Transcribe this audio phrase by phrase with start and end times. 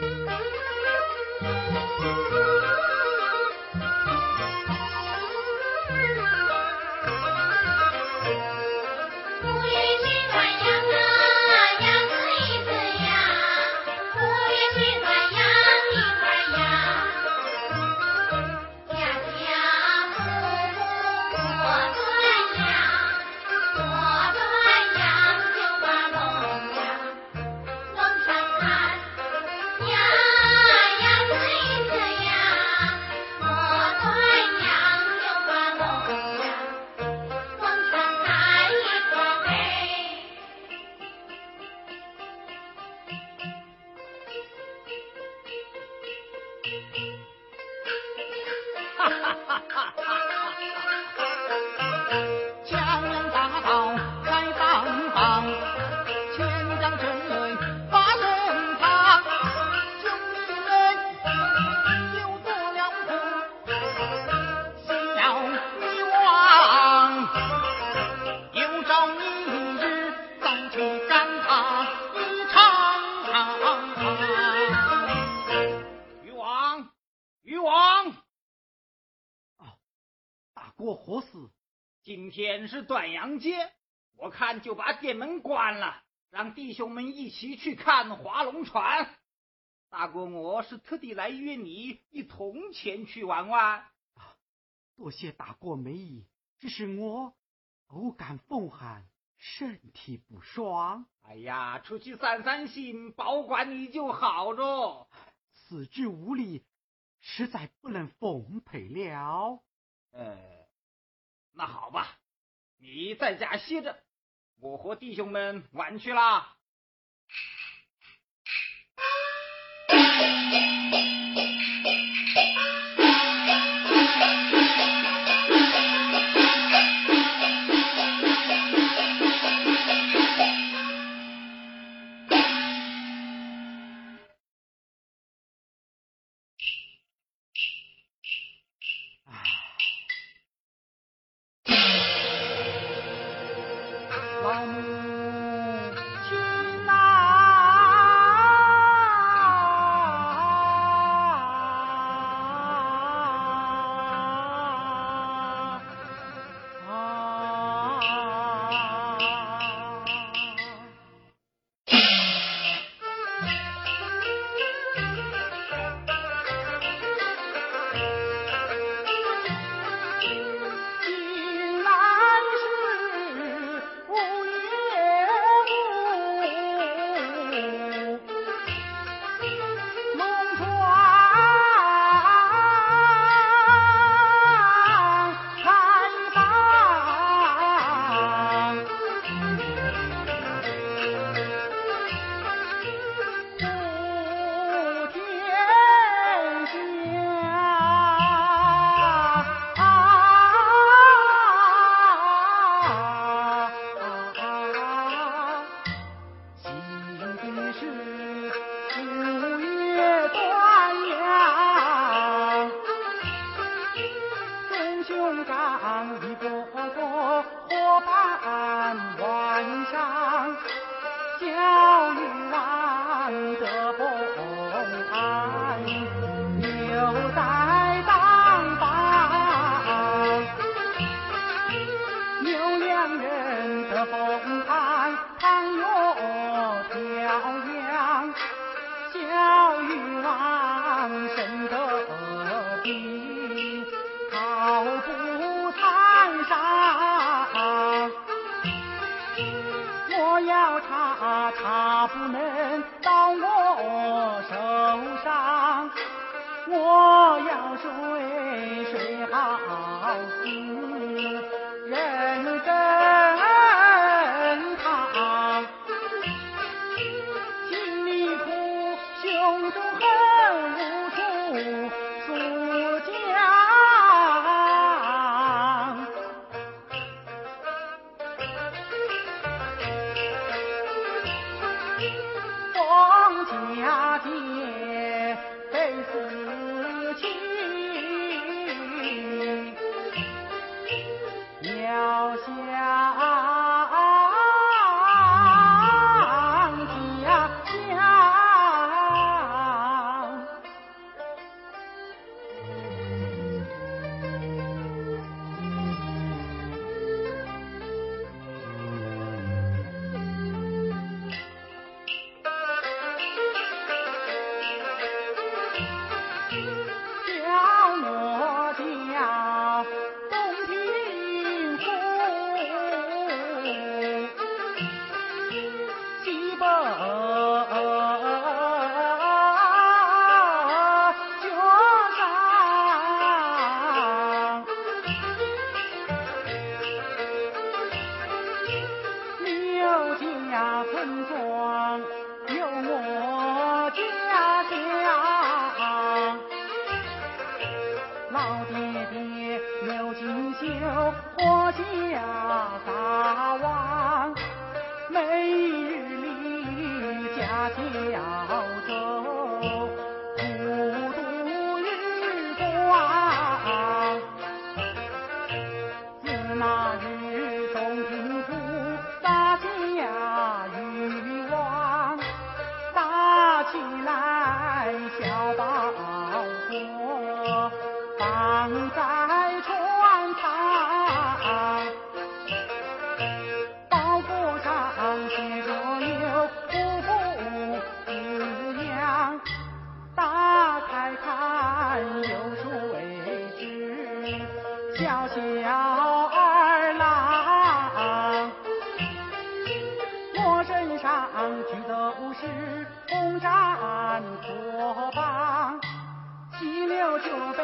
[0.00, 0.79] Thank you.
[84.40, 89.14] 看就把店门关了，让弟兄们一起去看划龙船。
[89.90, 93.86] 大哥，我是特地来约你一同前去玩玩。
[94.96, 96.26] 多谢大哥美意，
[96.58, 97.34] 只是我
[97.88, 101.04] 偶感风寒，身体不爽。
[101.20, 105.06] 哎呀，出去散散心，保管你就好着。
[105.52, 106.64] 四肢无力，
[107.20, 109.62] 实在不能奉陪了。
[110.12, 110.38] 呃。
[111.52, 112.16] 那好吧，
[112.78, 114.02] 你在家歇着，
[114.60, 116.54] 我和弟兄们玩去啦。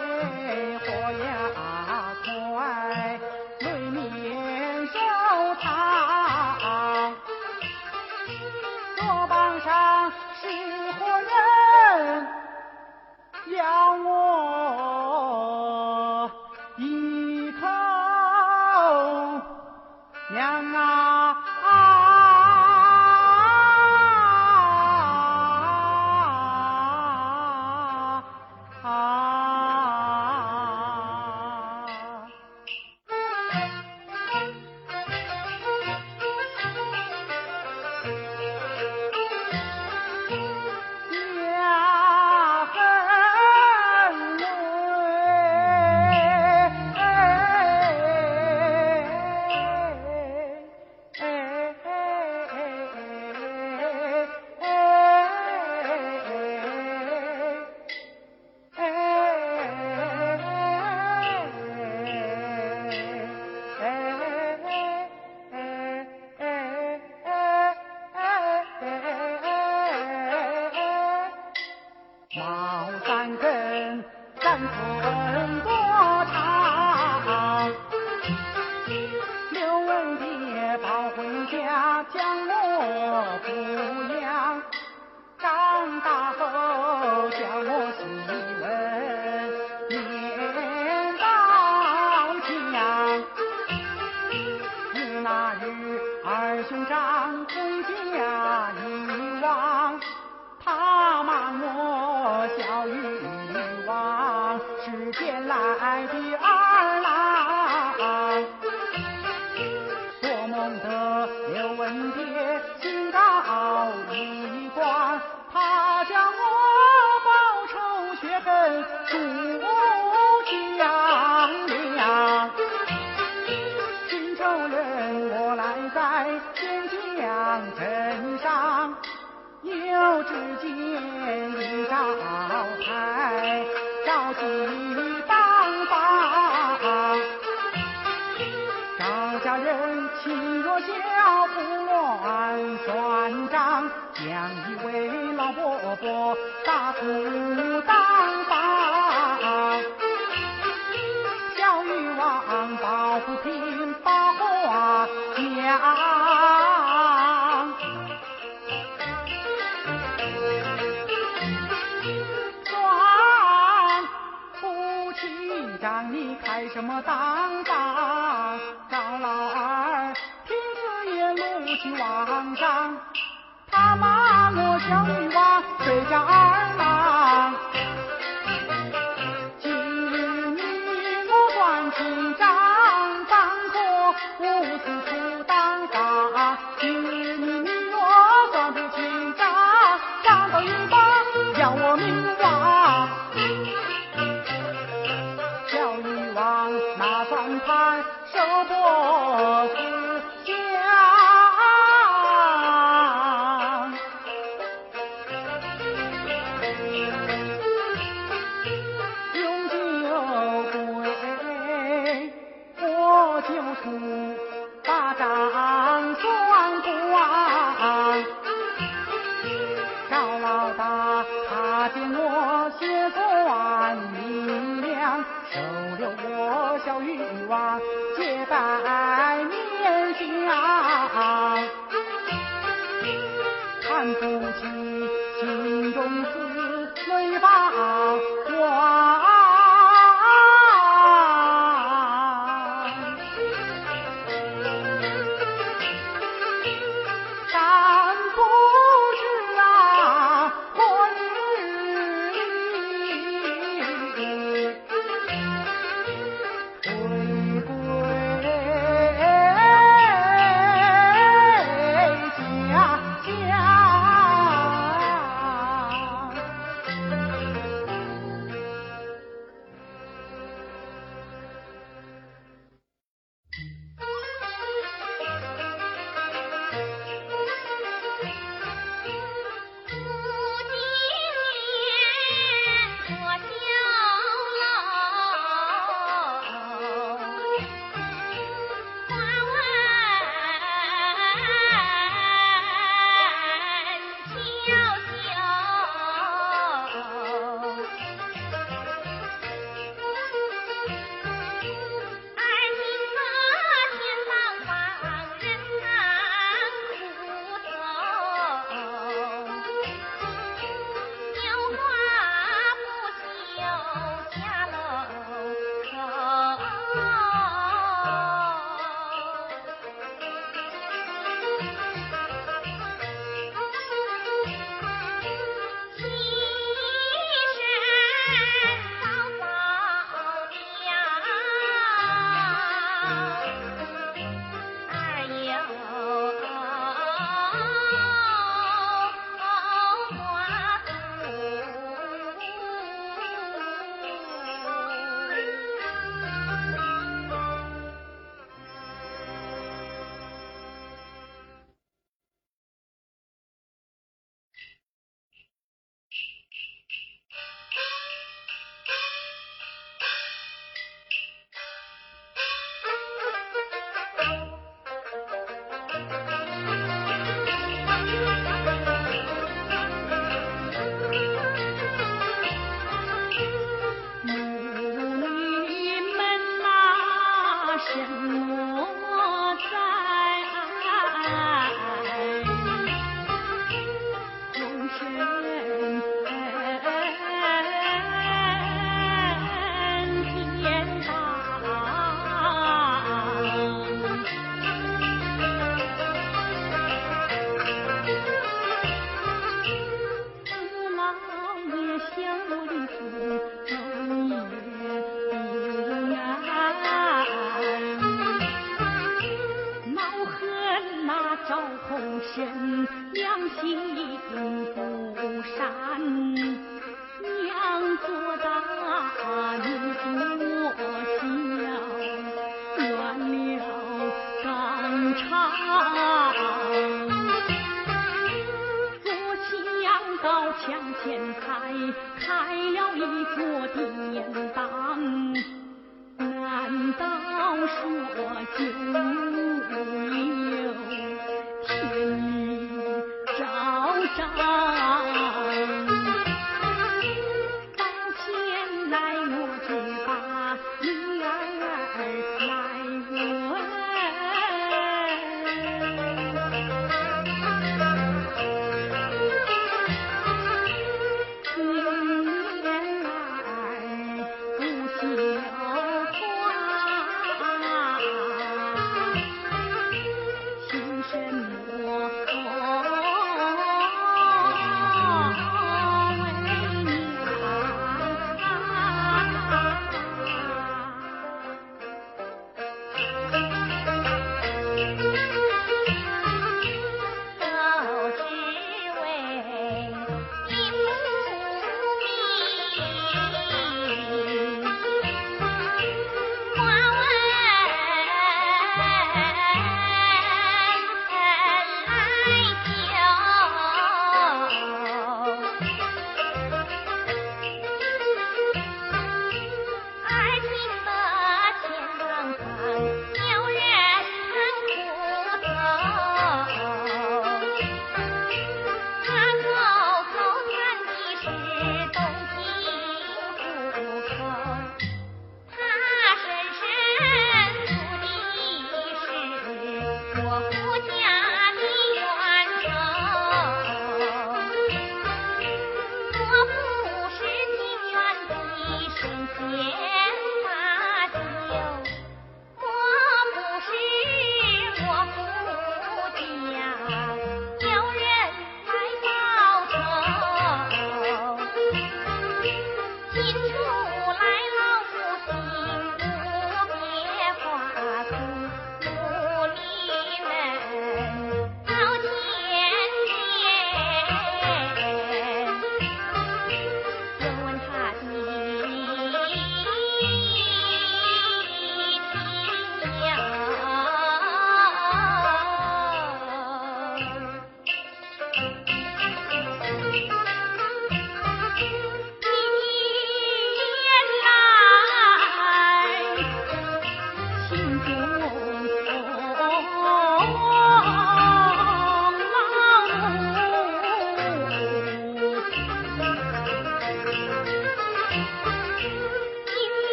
[0.00, 1.37] 哎，火焰。
[184.40, 185.17] 我无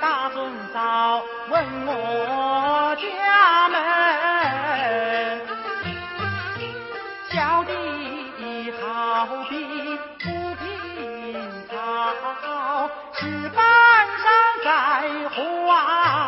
[0.00, 3.76] 大尊嫂问我家门，
[7.30, 7.72] 小弟
[8.80, 9.54] 好比
[10.18, 10.24] 不
[10.56, 10.64] 平
[11.68, 11.74] 草，
[13.14, 13.58] 石板
[14.22, 14.24] 上
[14.64, 14.66] 栽
[15.30, 16.25] 花。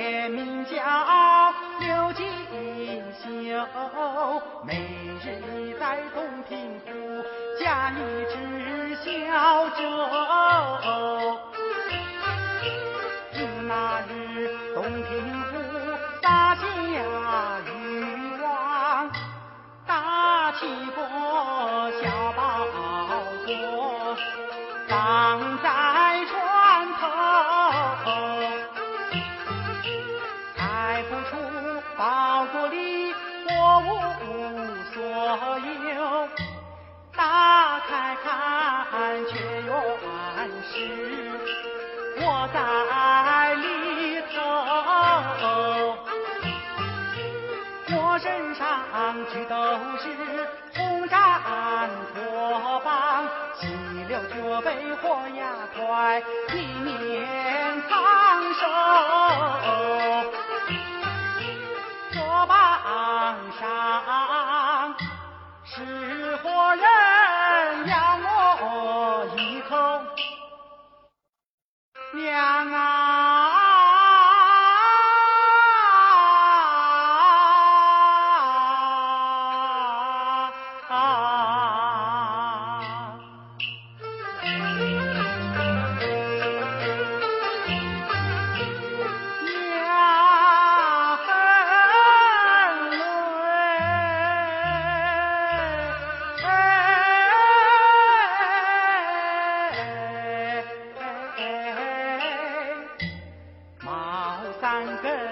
[0.00, 0.72] 学名叫
[1.78, 2.26] 刘金
[3.12, 3.22] 秀，
[4.64, 4.72] 每
[5.22, 6.88] 日在洞庭湖
[7.62, 7.94] 驾一
[8.32, 8.34] 只
[9.04, 9.76] 小舟。
[13.68, 15.10] 那日洞庭
[15.42, 15.52] 湖
[16.22, 16.62] 大下
[17.68, 17.78] 雨
[18.38, 18.46] 了，
[19.86, 21.29] 大气魄。
[37.90, 39.32] 看看却
[39.66, 40.72] 有暗示，
[42.18, 42.56] 我在
[43.56, 43.64] 里
[44.32, 44.38] 头，
[47.96, 48.62] 我身上
[49.32, 49.54] 去都
[49.98, 50.02] 是
[50.76, 51.12] 红毡
[52.14, 52.88] 破棒，
[53.56, 53.66] 洗
[54.08, 54.68] 了这杯
[55.02, 55.04] 火
[55.36, 55.42] 呀，
[55.74, 56.22] 快
[56.54, 56.88] 一面
[57.88, 57.92] 烫
[58.54, 58.62] 手。
[62.14, 62.54] 火棒
[63.58, 63.64] 上
[65.64, 65.74] 是
[66.36, 67.09] 活人。
[72.12, 73.29] 娘啊
[105.02, 105.29] ذاك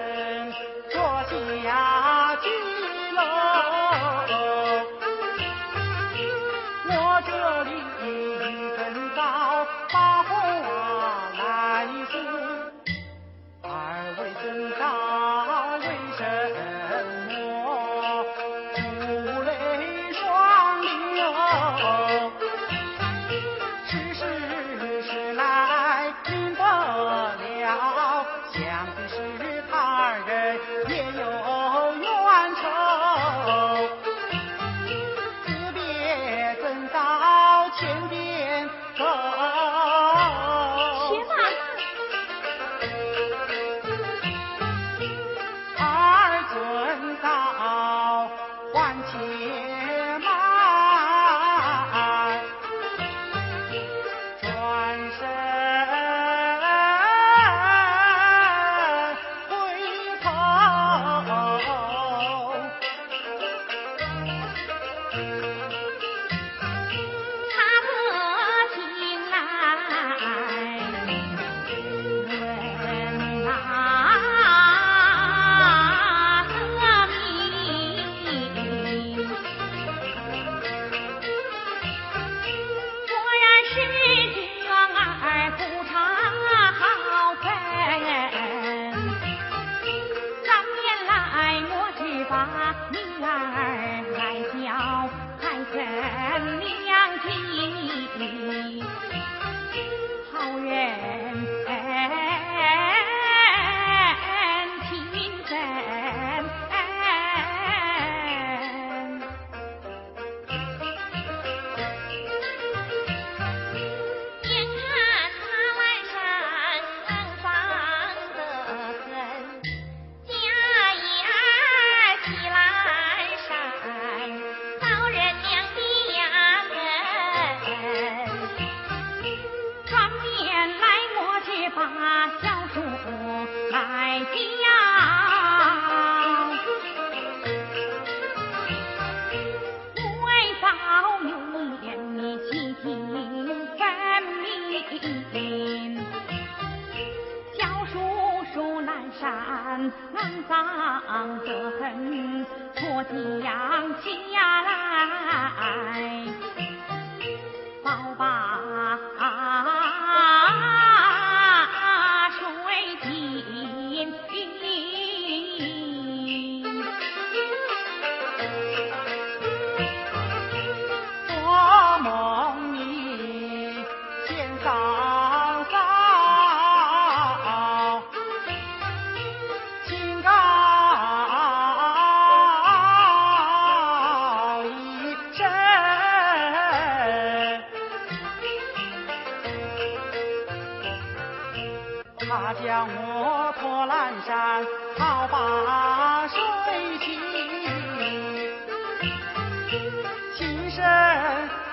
[200.69, 200.83] 清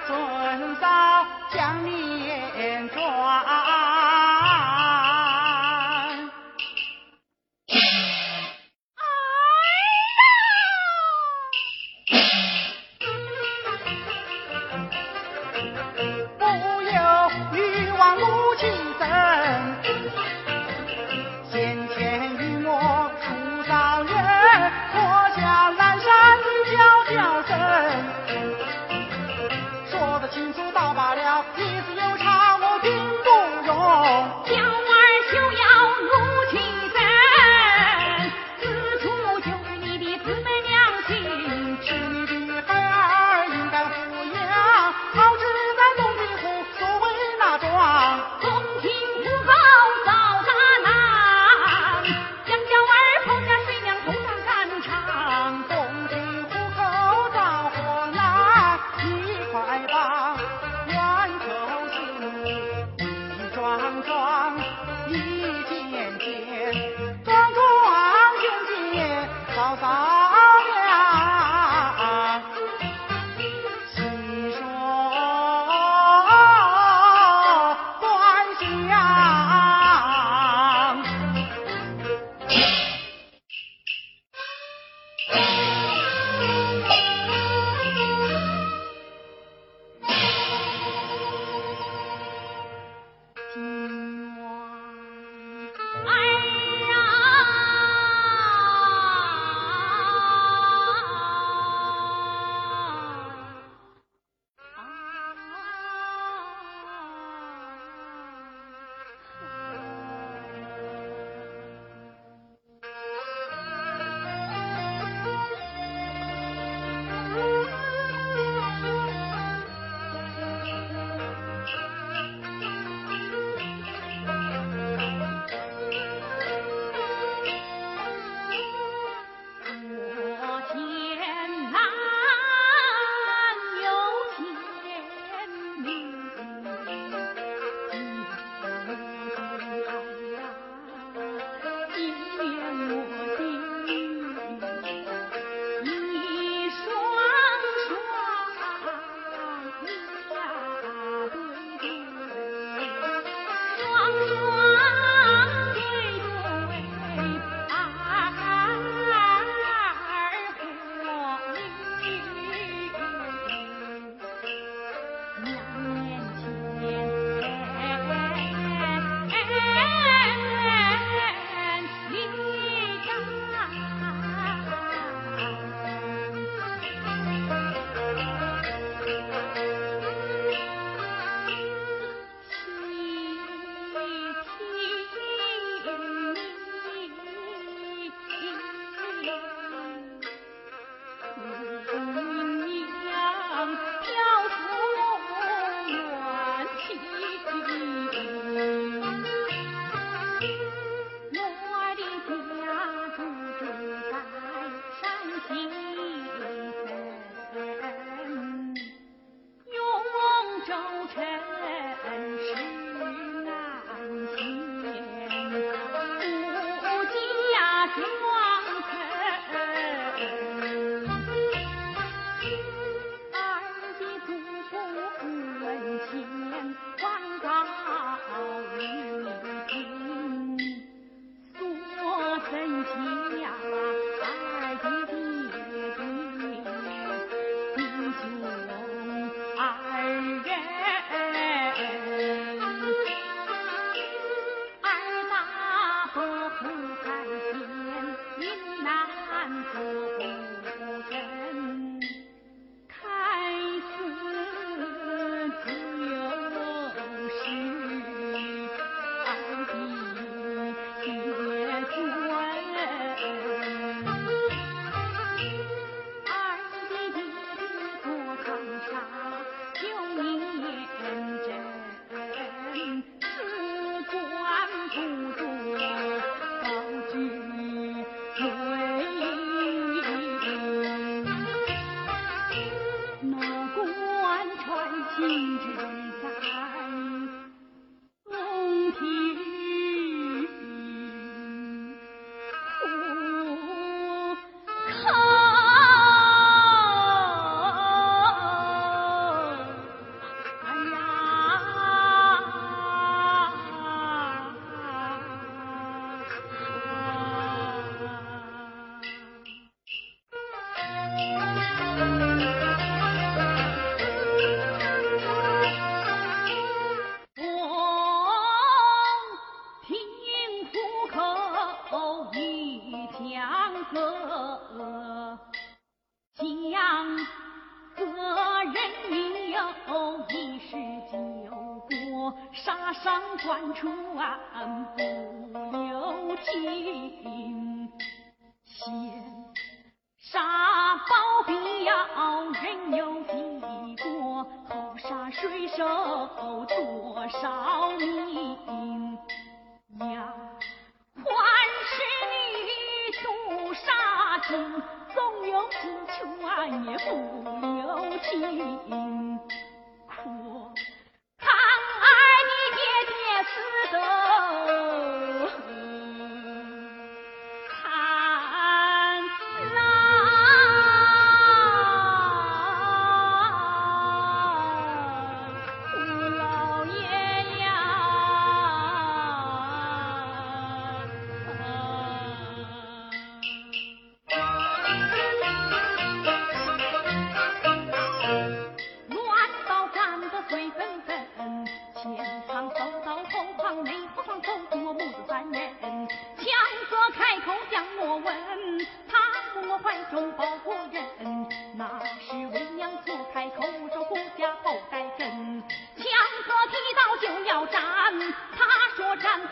[0.07, 3.66] 楚到将脸抓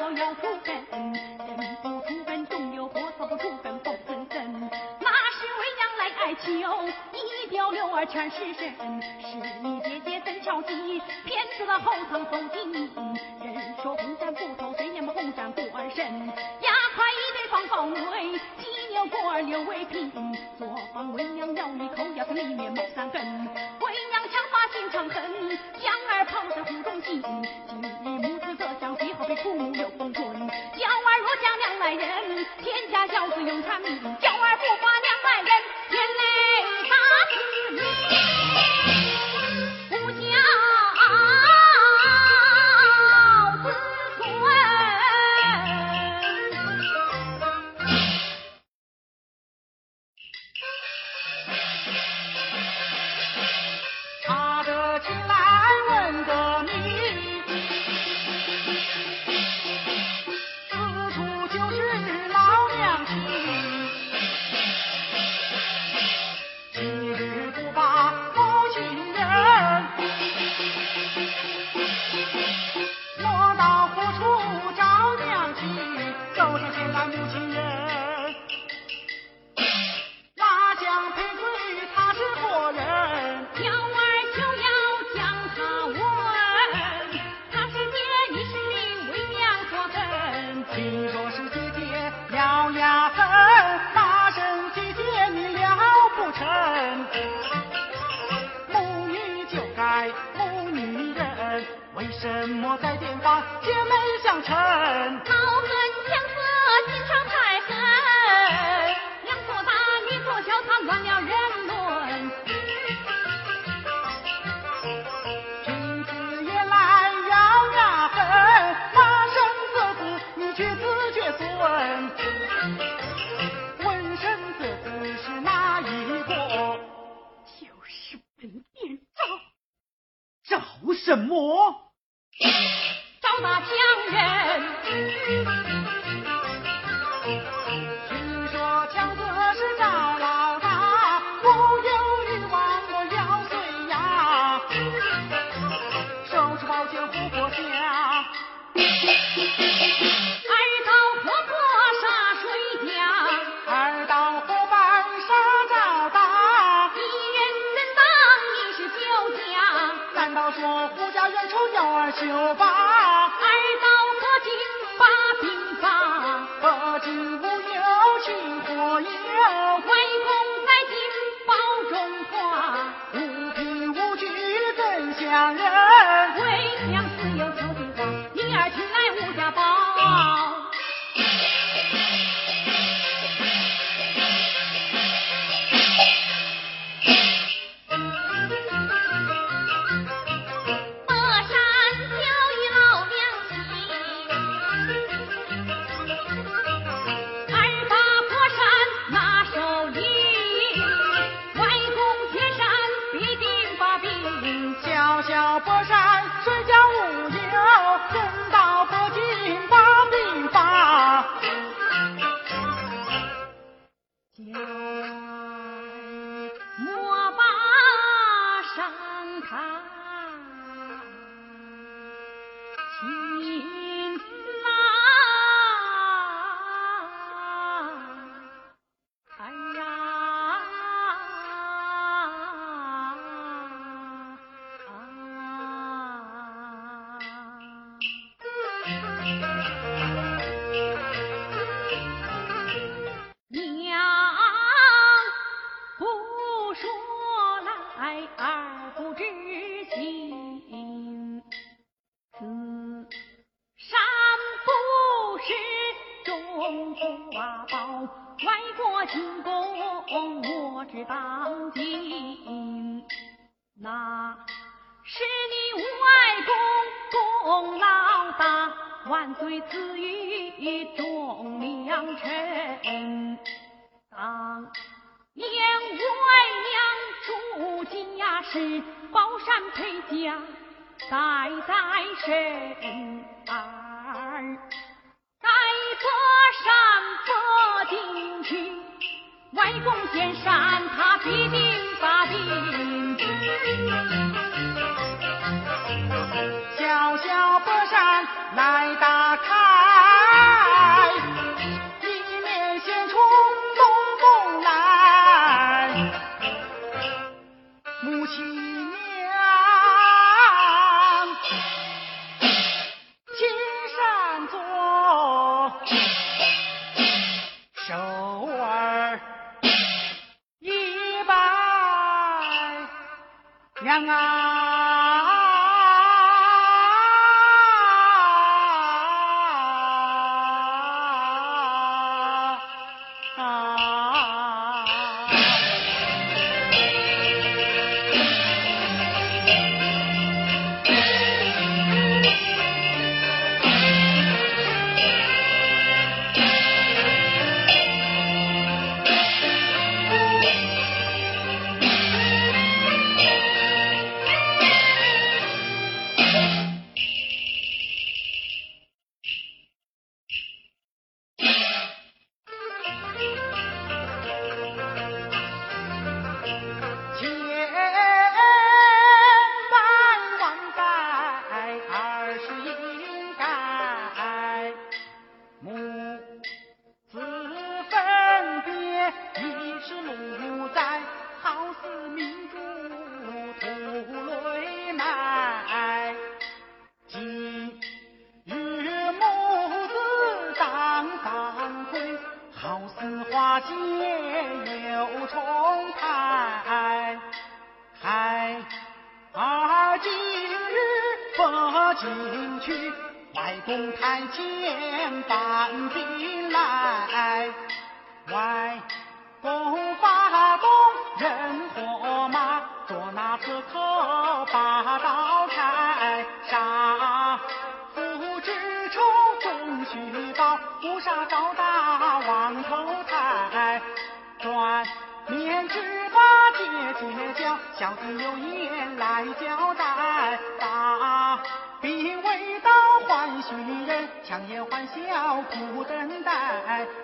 [0.01, 6.51] 要除根人不除根总有祸草不除根不分根那是为娘来哀求
[7.13, 8.75] 一表柳儿全是身
[9.21, 17.97] 是你姐姐曾巧计骗出了后堂走进人说红山不偷谁也不红山不玩神压垮一对方方木
[18.59, 20.11] 鸡牛过儿刘维平
[20.59, 27.23] 做饭为娘咬一口要在里面埋三根为娘强把心肠狠将儿抛在湖中心
[29.35, 35.51] 个父母有封尊，娇儿若嫁娘来人，天下孝子永长命，娇儿不把娘来认，
[35.91, 36.07] 天
[98.69, 101.65] 母女就该母女人
[101.95, 103.91] 为什么在电话姐妹
[104.23, 104.55] 相称
[131.05, 131.37] 什么？
[133.21, 133.69] 赵大强
[134.11, 134.63] 人，
[138.09, 139.85] 听说强哥是赵
[140.19, 141.91] 老大，富有
[142.31, 142.55] 欲望，
[142.91, 143.17] 我腰
[143.51, 143.53] 酸
[143.91, 143.95] 呀，
[146.25, 147.55] 手持宝剑护国家。
[162.21, 163.24] 酒吧
[298.55, 299.24] 来到
[401.97, 402.93] 进去，
[403.35, 407.49] 外公太监搬进来，
[408.31, 408.79] 外
[409.41, 410.69] 公发动
[411.19, 417.39] 人火马，捉拿刺客拔刀开，杀
[417.95, 418.01] 父
[418.41, 419.01] 之仇
[419.41, 423.81] 终须报，不杀高大王头台，
[424.41, 424.87] 转
[425.29, 425.79] 念之
[426.11, 426.21] 把
[426.59, 426.65] 姐
[427.01, 430.39] 姐叫，小弟有言来交代。
[430.59, 431.24] 打。
[433.49, 434.95] 寻人，强颜欢笑
[435.43, 436.31] 苦等待。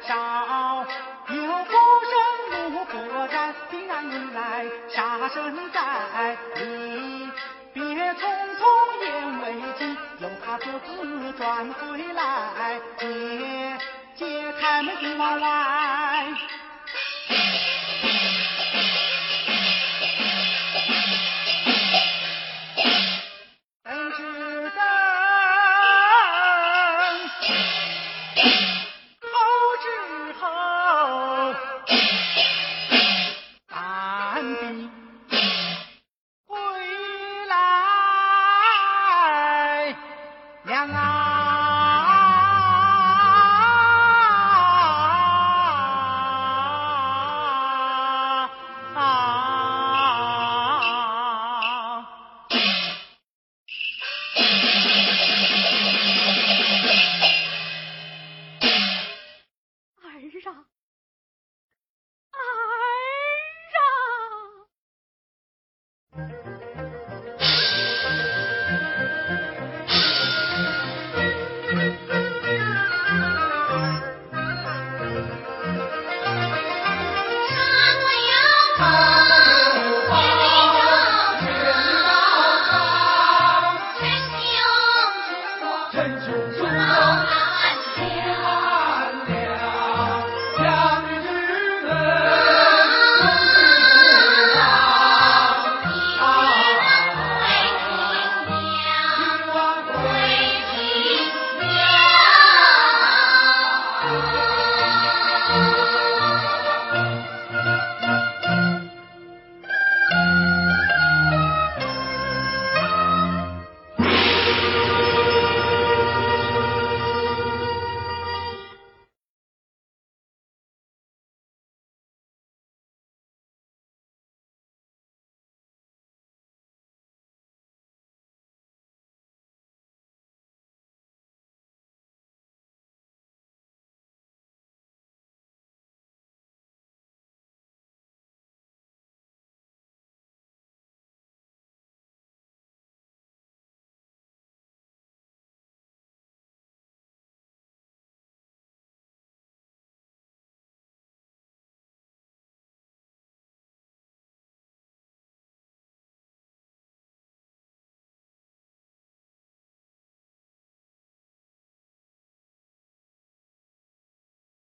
[0.01, 0.87] 少
[1.29, 1.35] 有
[1.65, 1.73] 不
[2.11, 6.37] 生如破绽，兵难迎来杀声在。
[6.57, 7.31] 你
[7.73, 7.85] 别
[8.15, 8.19] 匆
[8.57, 8.63] 匆
[9.03, 9.45] 言未
[9.79, 12.81] 尽，又怕各自转回来。
[12.99, 13.79] 解
[14.17, 16.27] 解开门进门来。